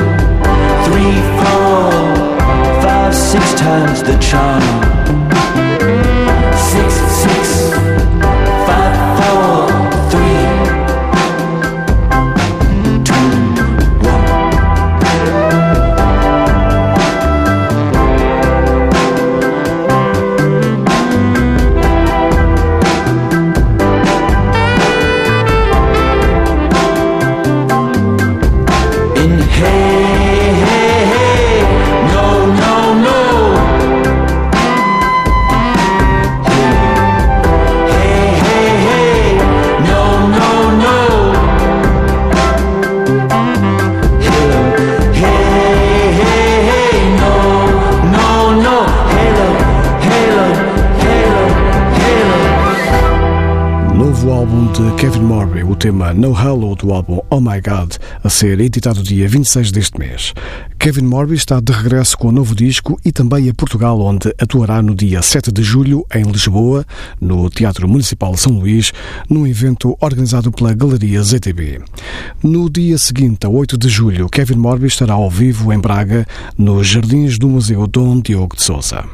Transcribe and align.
three, 0.85 1.21
four, 1.43 2.75
five, 2.83 3.15
six 3.15 3.55
times 3.61 4.03
the 4.03 4.19
charm. 4.19 4.84
tema 55.85 56.15
No 56.15 56.33
Hollow 56.33 56.75
do 56.75 56.91
álbum 56.95 57.19
Oh 57.29 57.41
My 57.43 57.61
God, 57.61 57.97
a 58.23 58.31
ser 58.31 58.59
editado 58.59 59.03
dia 59.03 59.29
26 59.29 59.71
deste 59.71 59.99
mês. 59.99 60.33
Kevin 60.79 61.03
Morby 61.05 61.35
está 61.35 61.61
de 61.61 61.73
regresso 61.75 62.17
com 62.17 62.29
o 62.29 62.31
um 62.31 62.33
novo 62.33 62.55
disco 62.55 62.99
e 63.05 63.13
também 63.13 63.51
a 63.51 63.55
Portugal, 63.55 64.01
onde 64.01 64.33
atuará 64.41 64.81
no 64.81 64.95
dia 64.95 65.21
7 65.21 65.53
de 65.53 65.63
julho, 65.63 66.03
em 66.15 66.23
Lisboa, 66.23 66.87
no 67.21 67.51
Teatro 67.51 67.87
Municipal 67.87 68.35
São 68.39 68.53
Luís, 68.53 68.95
num 69.29 69.47
evento 69.47 69.95
organizado 70.01 70.51
pela 70.51 70.73
Galeria 70.73 71.23
ZTB. 71.23 71.83
No 72.43 72.71
dia 72.71 72.97
seguinte, 72.97 73.45
a 73.45 73.51
8 73.51 73.77
de 73.77 73.91
julho, 73.91 74.27
Kevin 74.31 74.57
Morby 74.57 74.87
estará 74.87 75.13
ao 75.13 75.29
vivo 75.29 75.71
em 75.71 75.79
Braga, 75.79 76.27
nos 76.57 76.87
Jardins 76.87 77.39
do 77.39 77.47
Museu 77.47 77.87
Dom 77.87 78.23
Diogo 78.23 78.57
de 78.57 78.63
Sousa. 78.63 79.05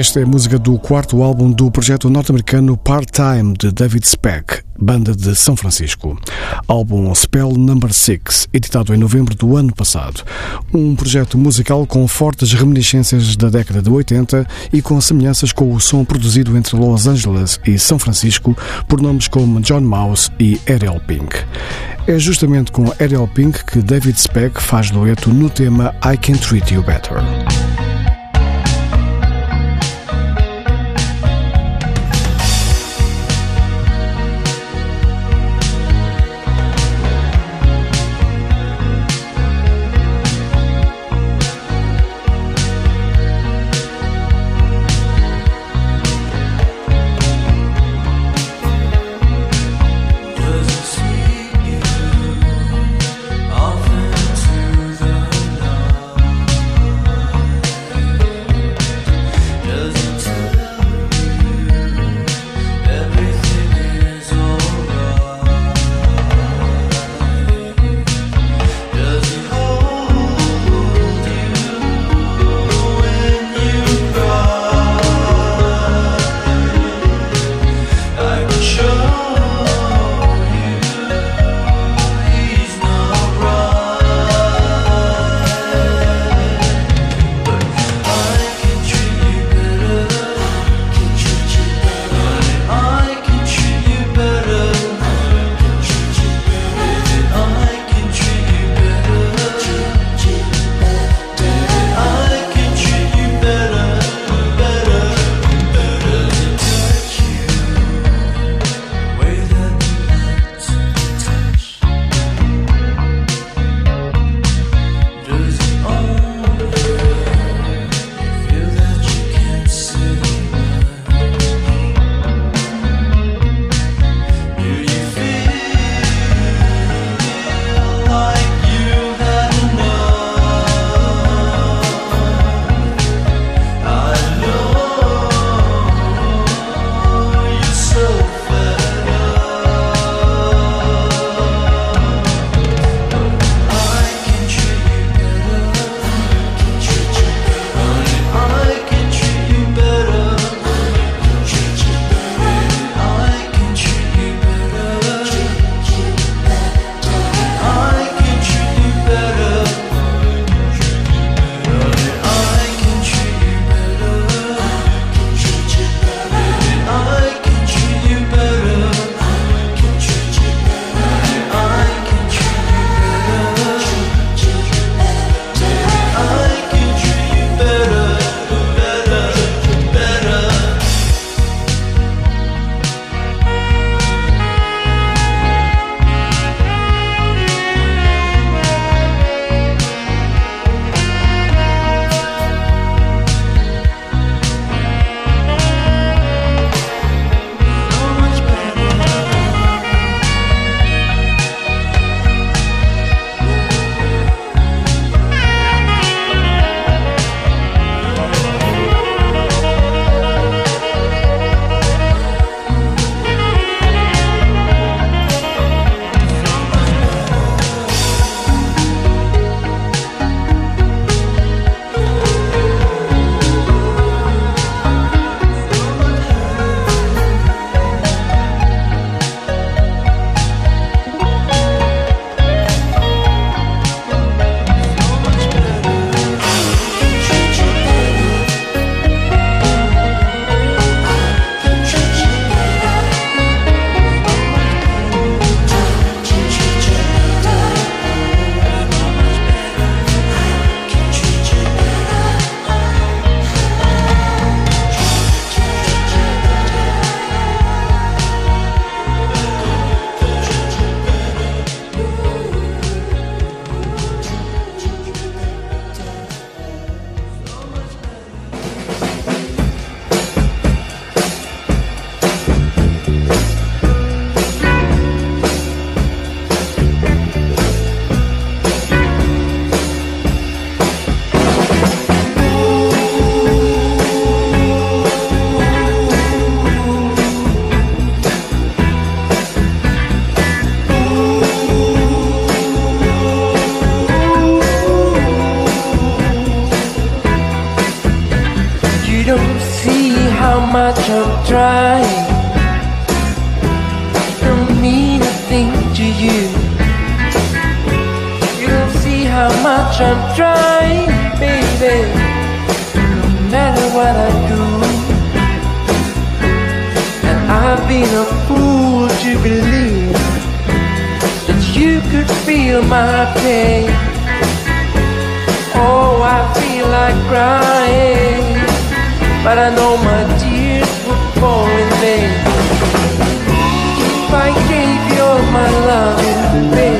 Esta 0.00 0.18
é 0.20 0.22
a 0.22 0.26
música 0.26 0.58
do 0.58 0.78
quarto 0.78 1.22
álbum 1.22 1.52
do 1.52 1.70
projeto 1.70 2.08
norte-americano 2.08 2.74
Part-Time 2.74 3.52
de 3.52 3.70
David 3.70 4.08
Speck, 4.08 4.62
banda 4.80 5.14
de 5.14 5.36
São 5.36 5.54
Francisco. 5.54 6.18
Álbum 6.66 7.14
Spell 7.14 7.50
Number 7.52 7.92
6, 7.92 8.48
editado 8.50 8.94
em 8.94 8.96
novembro 8.96 9.34
do 9.34 9.58
ano 9.58 9.74
passado. 9.74 10.22
Um 10.72 10.96
projeto 10.96 11.36
musical 11.36 11.86
com 11.86 12.08
fortes 12.08 12.50
reminiscências 12.54 13.36
da 13.36 13.50
década 13.50 13.82
de 13.82 13.90
80 13.90 14.46
e 14.72 14.80
com 14.80 14.98
semelhanças 15.02 15.52
com 15.52 15.70
o 15.70 15.78
som 15.78 16.02
produzido 16.02 16.56
entre 16.56 16.76
Los 16.78 17.06
Angeles 17.06 17.60
e 17.66 17.78
São 17.78 17.98
Francisco 17.98 18.56
por 18.88 19.02
nomes 19.02 19.28
como 19.28 19.60
John 19.60 19.82
Mouse 19.82 20.30
e 20.40 20.58
Ariel 20.66 20.98
Pink. 21.06 21.36
É 22.06 22.18
justamente 22.18 22.72
com 22.72 22.90
Ariel 22.98 23.28
Pink 23.28 23.62
que 23.66 23.82
David 23.82 24.18
Speck 24.18 24.62
faz 24.62 24.90
dueto 24.90 25.28
no 25.30 25.50
tema 25.50 25.94
I 26.02 26.16
Can 26.16 26.38
Treat 26.38 26.72
You 26.72 26.82
Better. 26.82 27.22
how 309.40 309.52
much 309.72 309.94
I'm 310.08 310.20
trying, 310.38 311.06
baby. 311.44 311.98
No 313.28 313.44
matter 313.54 313.86
what 313.96 314.14
I 314.28 314.30
do, 314.52 314.64
and 317.28 317.38
I've 317.62 317.82
been 317.92 318.12
a 318.24 318.26
fool 318.46 319.00
to 319.24 319.30
believe 319.48 320.24
that 321.46 321.62
you 321.80 321.92
could 322.10 322.28
feel 322.46 322.78
my 322.98 323.18
pain. 323.42 323.84
Oh, 325.88 326.12
I 326.36 326.40
feel 326.58 326.86
like 327.00 327.18
crying, 327.32 328.44
but 329.44 329.56
I 329.66 329.68
know 329.78 329.92
my 330.10 330.22
tears 330.42 330.92
would 331.06 331.24
fall 331.40 331.68
in 331.84 331.90
vain. 332.04 332.30
If 334.16 334.30
I 334.46 334.48
gave 334.74 335.00
you 335.12 335.20
all 335.32 335.44
my 335.60 335.70
love, 335.90 336.20
baby. 336.76 336.99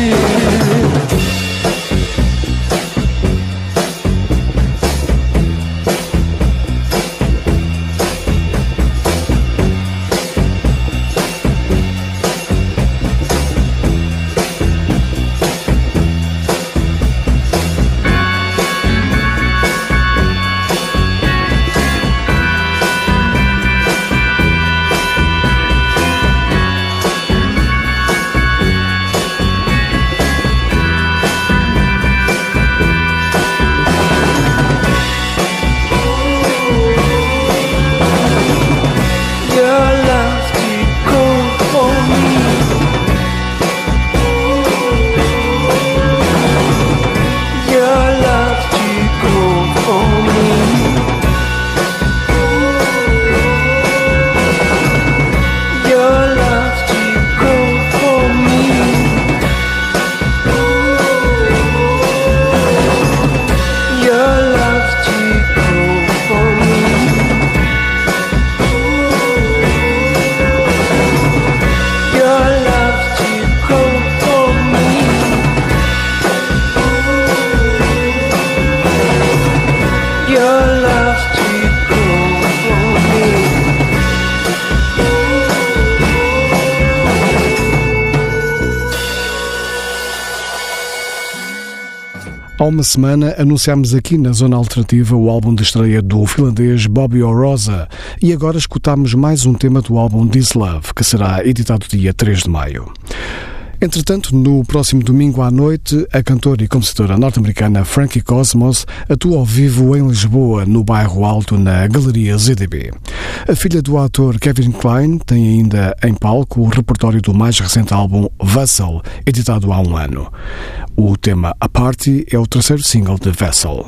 última 92.84 93.08
semana 93.08 93.34
anunciámos 93.38 93.96
aqui 93.96 94.18
na 94.18 94.34
Zona 94.34 94.58
Alternativa 94.58 95.16
o 95.16 95.30
álbum 95.30 95.56
de 95.56 95.64
estreia 95.64 96.02
do 96.02 96.26
finlandês 96.26 96.86
Bobby 96.86 97.24
Orosa 97.24 97.88
e 98.22 98.34
agora 98.34 98.58
escutamos 98.58 99.14
mais 99.14 99.46
um 99.46 99.54
tema 99.54 99.82
do 99.82 99.98
álbum 99.98 100.28
This 100.28 100.52
Love, 100.52 100.94
que 100.94 101.02
será 101.04 101.46
editado 101.48 101.88
dia 101.88 102.14
3 102.14 102.40
de 102.44 102.50
maio. 102.50 102.92
Entretanto, 103.82 104.36
no 104.36 104.66
próximo 104.66 105.02
domingo 105.02 105.42
à 105.42 105.50
noite, 105.52 106.06
a 106.12 106.22
cantora 106.22 106.64
e 106.64 106.68
compositora 106.68 107.18
norte-americana 107.18 107.86
Frankie 107.86 108.22
Cosmos 108.22 108.86
atua 109.08 109.38
ao 109.38 109.46
vivo 109.46 109.96
em 109.96 110.06
Lisboa, 110.06 110.66
no 110.66 110.84
bairro 110.84 111.24
Alto, 111.26 111.58
na 111.58 111.86
Galeria 111.88 112.38
ZDB. 112.38 112.92
A 113.46 113.56
filha 113.58 113.82
do 113.82 113.98
ator 113.98 114.40
Kevin 114.40 114.72
Klein 114.72 115.18
tem 115.18 115.44
ainda 115.60 115.94
em 116.02 116.14
palco 116.14 116.62
o 116.62 116.68
repertório 116.70 117.22
do 117.22 117.34
mais 117.34 117.60
recente 117.60 117.94
álbum 117.94 118.28
Vessel, 118.42 119.02
editado 119.26 119.74
há 119.74 119.80
um 119.82 119.98
ano. 119.98 120.32
O 120.96 121.18
tema 121.18 121.54
A 121.60 121.68
Party 121.68 122.26
é 122.32 122.40
o 122.40 122.48
terceiro 122.48 122.82
single 122.82 123.20
de 123.20 123.32
Vessel. 123.32 123.86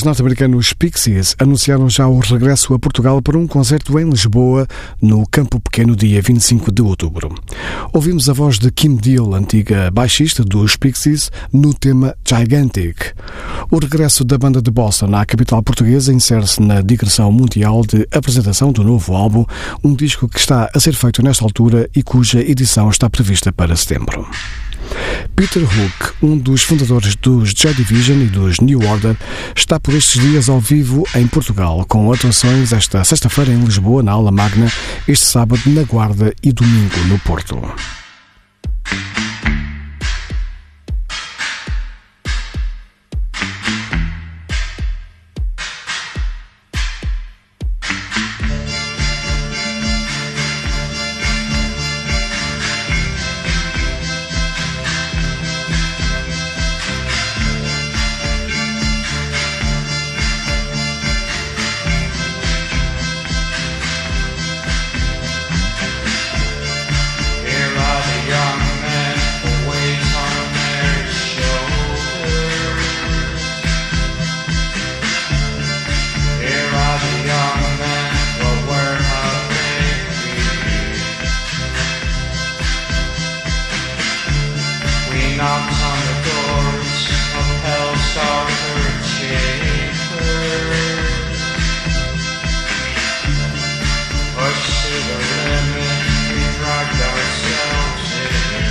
Os 0.00 0.04
norte-americanos 0.04 0.72
Pixies 0.72 1.36
anunciaram 1.38 1.86
já 1.90 2.08
o 2.08 2.18
regresso 2.20 2.72
a 2.72 2.78
Portugal 2.78 3.20
para 3.20 3.36
um 3.36 3.46
concerto 3.46 3.98
em 3.98 4.08
Lisboa, 4.08 4.66
no 4.98 5.26
Campo 5.26 5.60
Pequeno, 5.60 5.94
dia 5.94 6.22
25 6.22 6.72
de 6.72 6.80
outubro. 6.80 7.34
Ouvimos 7.92 8.26
a 8.26 8.32
voz 8.32 8.58
de 8.58 8.70
Kim 8.72 8.96
Deal, 8.96 9.34
antiga 9.34 9.90
baixista 9.90 10.42
dos 10.42 10.74
Pixies, 10.74 11.30
no 11.52 11.74
tema 11.74 12.16
Gigantic. 12.26 13.12
O 13.70 13.78
regresso 13.78 14.24
da 14.24 14.38
banda 14.38 14.62
de 14.62 14.70
Boston 14.70 15.14
à 15.14 15.26
capital 15.26 15.62
portuguesa 15.62 16.14
insere-se 16.14 16.62
na 16.62 16.80
digressão 16.80 17.30
mundial 17.30 17.82
de 17.82 18.08
apresentação 18.10 18.72
do 18.72 18.82
novo 18.82 19.14
álbum, 19.14 19.44
um 19.84 19.94
disco 19.94 20.26
que 20.30 20.38
está 20.38 20.70
a 20.74 20.80
ser 20.80 20.94
feito 20.94 21.22
nesta 21.22 21.44
altura 21.44 21.90
e 21.94 22.02
cuja 22.02 22.40
edição 22.40 22.88
está 22.88 23.10
prevista 23.10 23.52
para 23.52 23.76
setembro. 23.76 24.26
Peter 25.36 25.60
Hook, 25.62 26.12
um 26.22 26.36
dos 26.38 26.62
fundadores 26.62 27.14
dos 27.16 27.52
Joy 27.56 27.74
Division 27.74 28.20
e 28.22 28.26
dos 28.26 28.56
New 28.60 28.80
Order, 28.86 29.16
está 29.56 29.78
por 29.80 29.94
estes 29.94 30.20
dias 30.20 30.48
ao 30.48 30.60
vivo 30.60 31.06
em 31.14 31.26
Portugal, 31.26 31.84
com 31.88 32.12
atuações 32.12 32.72
esta 32.72 33.02
sexta-feira 33.04 33.52
em 33.52 33.62
Lisboa, 33.64 34.02
na 34.02 34.12
Aula 34.12 34.30
Magna, 34.30 34.70
este 35.08 35.26
sábado 35.26 35.62
na 35.66 35.82
Guarda 35.82 36.32
e 36.42 36.52
domingo 36.52 36.96
no 37.08 37.18
Porto. 37.20 37.58
Knocks 85.40 85.48
on 85.52 85.56
the 85.56 85.62
doors 86.28 87.06
of 87.40 87.46
hell's 87.64 88.08
armored 88.28 89.00
chambers. 89.08 91.38
Push 94.36 94.64
to 94.68 94.96
the 95.00 95.16
limit, 95.16 96.02
we 96.28 96.40
dragged 96.60 96.98
ourselves 97.08 98.04
in. 98.20 98.68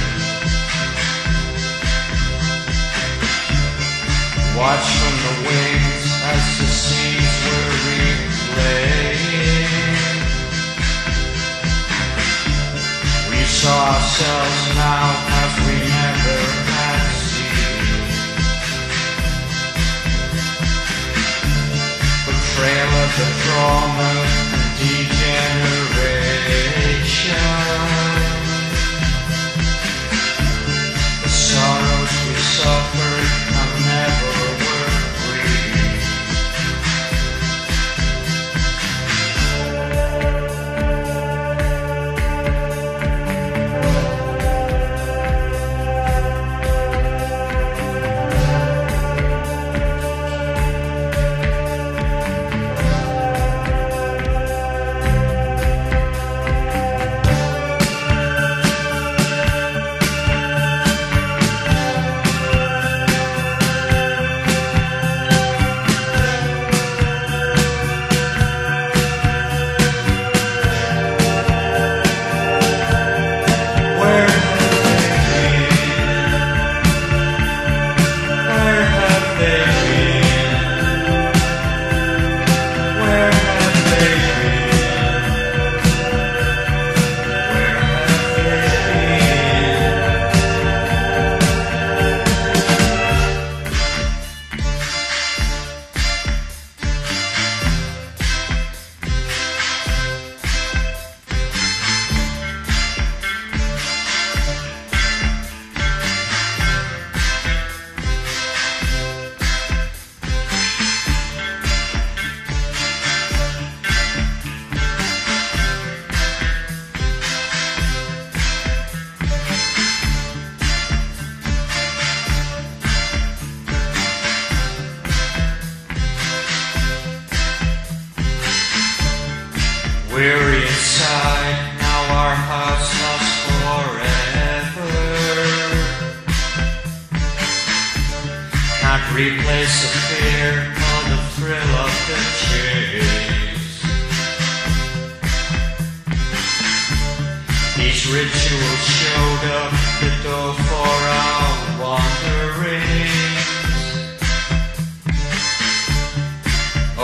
Watch 4.53 4.87
from 5.01 5.15
the 5.25 5.35
wings 5.49 6.05
as 6.21 6.43
the 6.59 6.69
seas 6.69 7.33
were 7.49 7.73
replaying. 7.89 10.05
We 13.31 13.39
saw 13.57 13.77
ourselves 13.89 14.61
now 14.75 15.07
as 15.41 15.51
we 15.65 15.73
never 15.89 16.58
frail 22.59 22.91
of 23.03 23.09
the 23.19 23.27
trauma, 23.43 24.11
degeneration. 24.81 27.68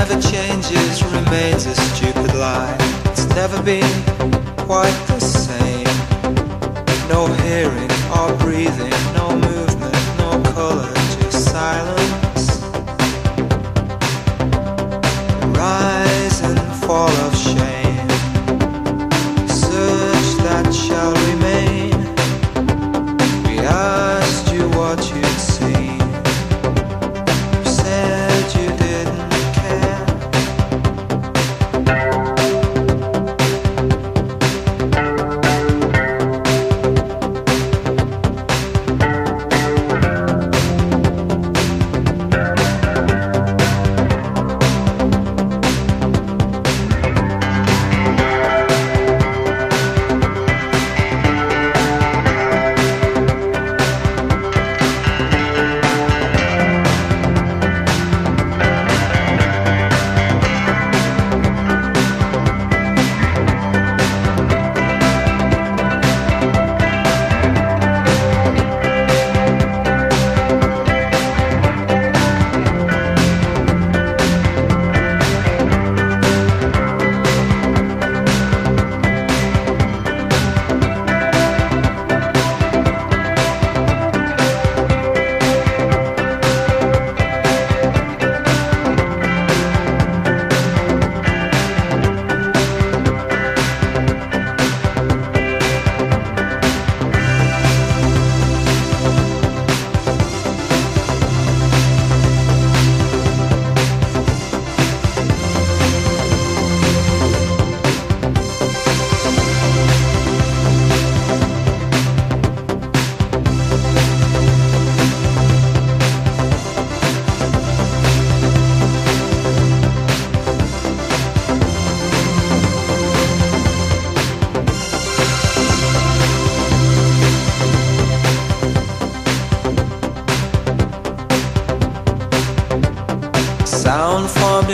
never 0.08 0.20
changes 0.20 1.04
remains 1.04 1.68
a 1.68 1.76
stupid 1.76 2.34
lie. 2.34 2.76
It's 3.12 3.28
never 3.36 3.62
been 3.62 3.92
quite 4.66 4.98
the 5.06 5.20
same. 5.20 5.96
No 7.08 7.28
hearing 7.44 7.92
or 8.18 8.36
breathing. 8.40 9.11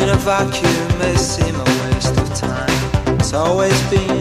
in 0.08 0.14
a 0.14 0.18
vacuum 0.20 1.00
may 1.00 1.16
seem 1.18 1.54
a 1.54 1.66
waste 1.84 2.18
of 2.18 2.34
time. 2.36 2.70
It's 3.20 3.34
always 3.34 3.78
been 3.90 4.17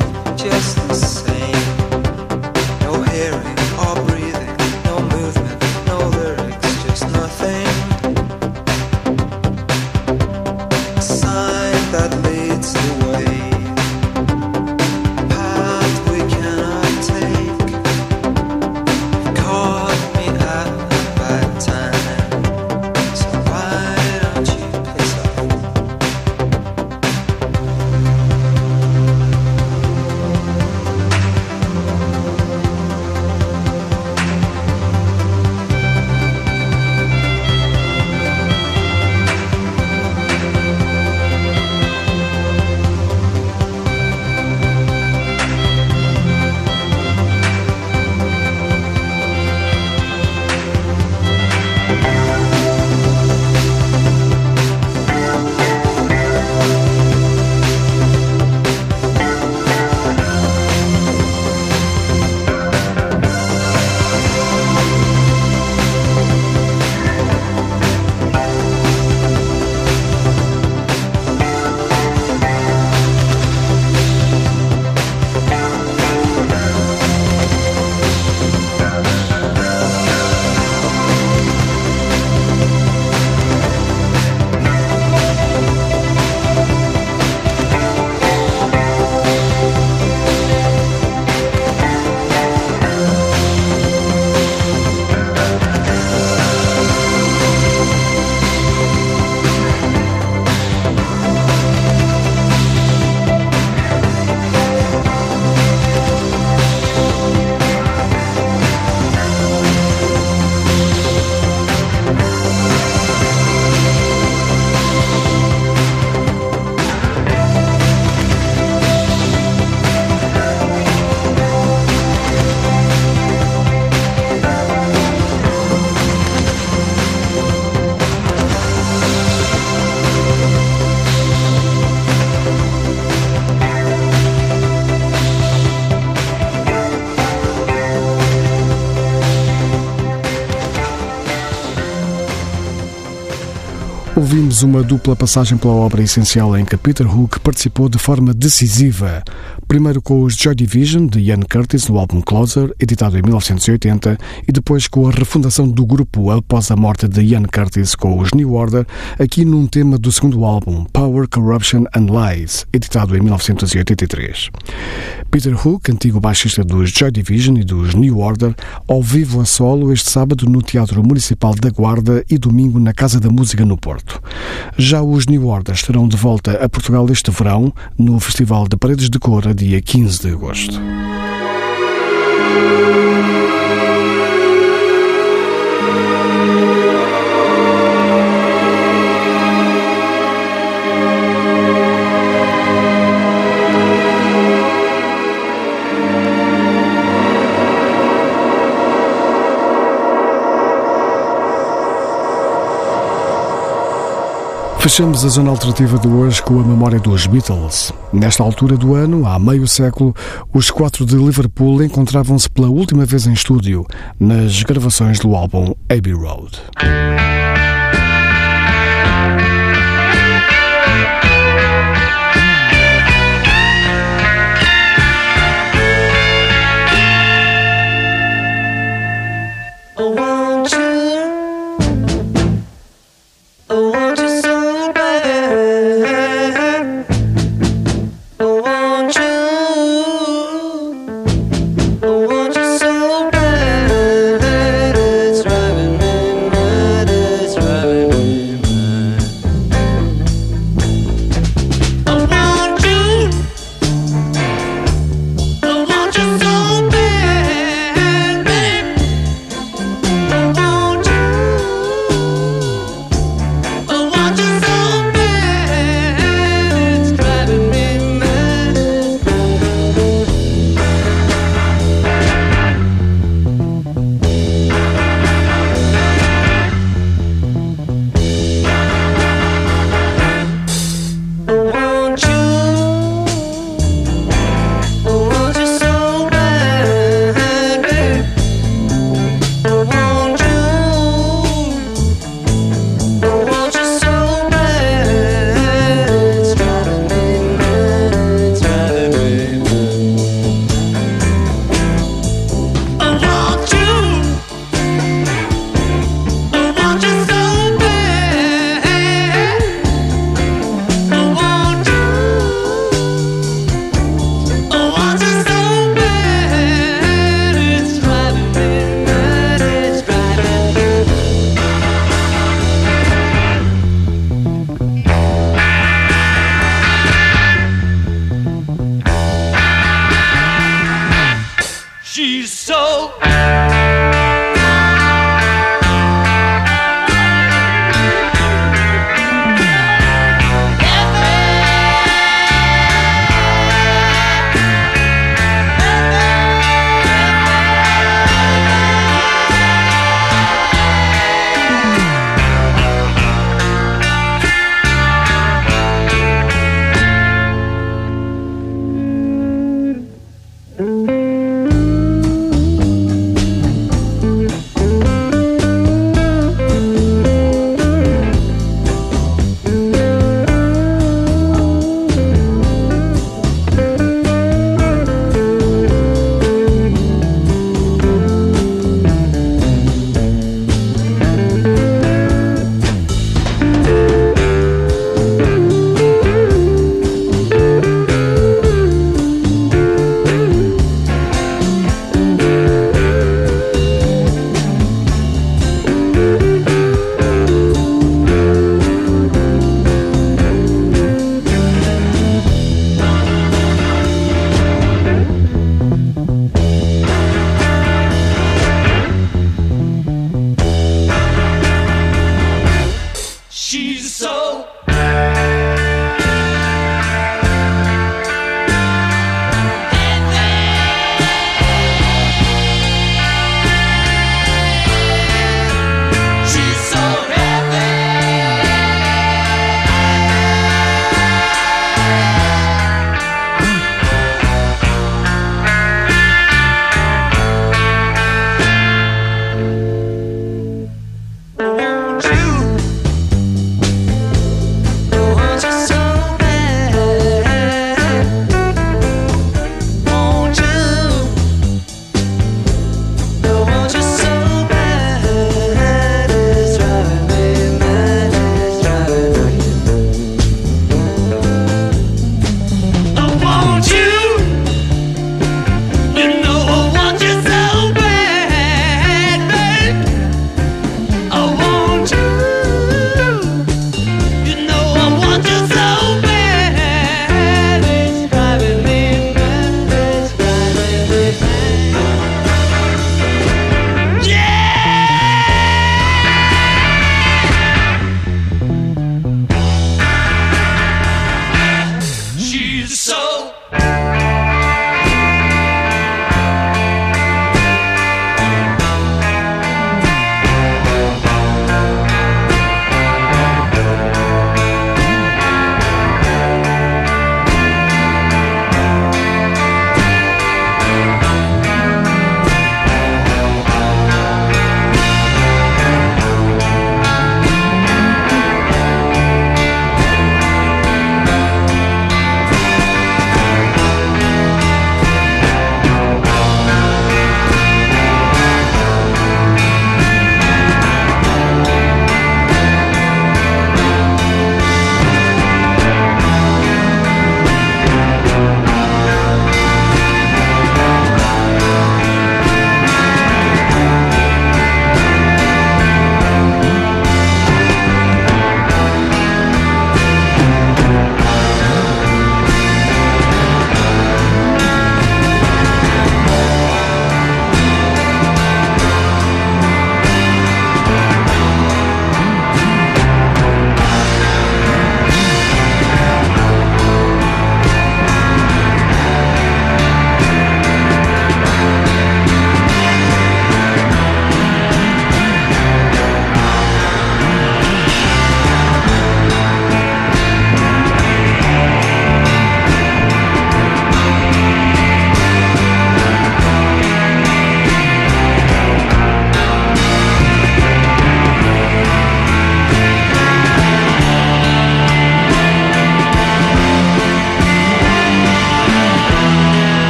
uma 144.63 144.83
dupla 144.83 145.15
passagem 145.17 145.59
pela 145.59 145.73
obra 145.73 146.03
essencial 146.03 146.57
em 146.57 146.65
que 146.65 146.77
Peter 146.77 147.07
Hook 147.07 147.41
participou 147.41 147.89
de 147.89 147.99
forma 147.99 148.33
decisiva 148.33 149.23
primeiro 149.67 150.01
com 150.01 150.23
os 150.23 150.37
Joy 150.37 150.55
Division 150.55 151.07
de 151.07 151.19
Ian 151.19 151.41
Curtis 151.51 151.89
no 151.89 151.99
álbum 151.99 152.21
Closer, 152.21 152.73
editado 152.79 153.19
em 153.19 153.23
1980, 153.23 154.17
e 154.47 154.53
depois 154.53 154.87
com 154.87 155.09
a 155.09 155.11
refundação 155.11 155.67
do 155.69 155.85
grupo 155.85 156.31
após 156.31 156.71
a 156.71 156.77
morte 156.77 157.09
de 157.09 157.21
Ian 157.23 157.43
Curtis 157.45 157.95
com 157.97 158.19
os 158.21 158.31
New 158.33 158.53
Order, 158.55 158.87
aqui 159.19 159.45
num 159.45 159.67
tema 159.67 159.99
do 159.99 160.13
segundo 160.13 160.45
álbum, 160.45 160.85
Power, 160.93 161.29
Corruption 161.29 161.85
and 161.97 162.07
Lies, 162.11 162.65
editado 162.73 163.17
em 163.17 163.21
1983. 163.21 164.51
Peter 165.31 165.55
Hook, 165.67 165.91
antigo 165.91 166.21
baixista 166.21 166.63
dos 166.63 166.91
Joy 166.91 167.11
Division 167.11 167.57
e 167.59 167.65
dos 167.65 167.95
New 167.95 168.19
Order, 168.19 168.55
ao 168.89 169.03
vivo 169.03 169.41
a 169.41 169.45
solo 169.45 169.93
este 169.93 170.11
sábado 170.11 170.47
no 170.49 170.63
Teatro 170.63 171.03
Municipal 171.05 171.55
da 171.61 171.71
Guarda 171.71 172.25
e 172.31 172.39
domingo 172.39 172.79
na 172.79 172.93
Casa 172.95 173.19
da 173.19 173.31
Música 173.31 173.65
no 173.65 173.77
Porto. 173.77 174.21
Já 174.79 175.03
os 175.03 175.27
New 175.27 175.47
Order 175.49 175.75
estarão 175.75 176.07
de 176.07 176.17
volta 176.17 176.53
a 176.65 176.69
Portugal 176.69 177.07
este 177.11 177.31
verão, 177.33 177.73
no 177.99 178.19
Festival 178.21 178.69
de 178.69 178.77
Paredes 178.77 179.11
de 179.11 179.19
Cora 179.19 179.56
dia 179.57 179.81
15 179.81 180.21
de 180.21 180.29
agosto. 180.29 180.81
Fechamos 204.89 205.25
a 205.25 205.29
zona 205.29 205.51
alternativa 205.51 205.99
de 205.99 206.07
hoje 206.07 206.41
com 206.41 206.61
a 206.61 206.63
memória 206.63 207.01
dos 207.01 207.27
Beatles. 207.27 207.93
Nesta 208.13 208.45
altura 208.45 208.77
do 208.77 208.95
ano, 208.95 209.27
há 209.27 209.37
meio 209.37 209.67
século, 209.67 210.15
os 210.55 210.71
quatro 210.71 211.05
de 211.05 211.17
Liverpool 211.17 211.83
encontravam-se 211.83 212.49
pela 212.49 212.69
última 212.71 213.05
vez 213.05 213.27
em 213.27 213.33
estúdio 213.33 213.85
nas 214.21 214.63
gravações 214.63 215.19
do 215.19 215.35
álbum 215.35 215.73
Abbey 215.89 216.13
Road. 216.13 216.63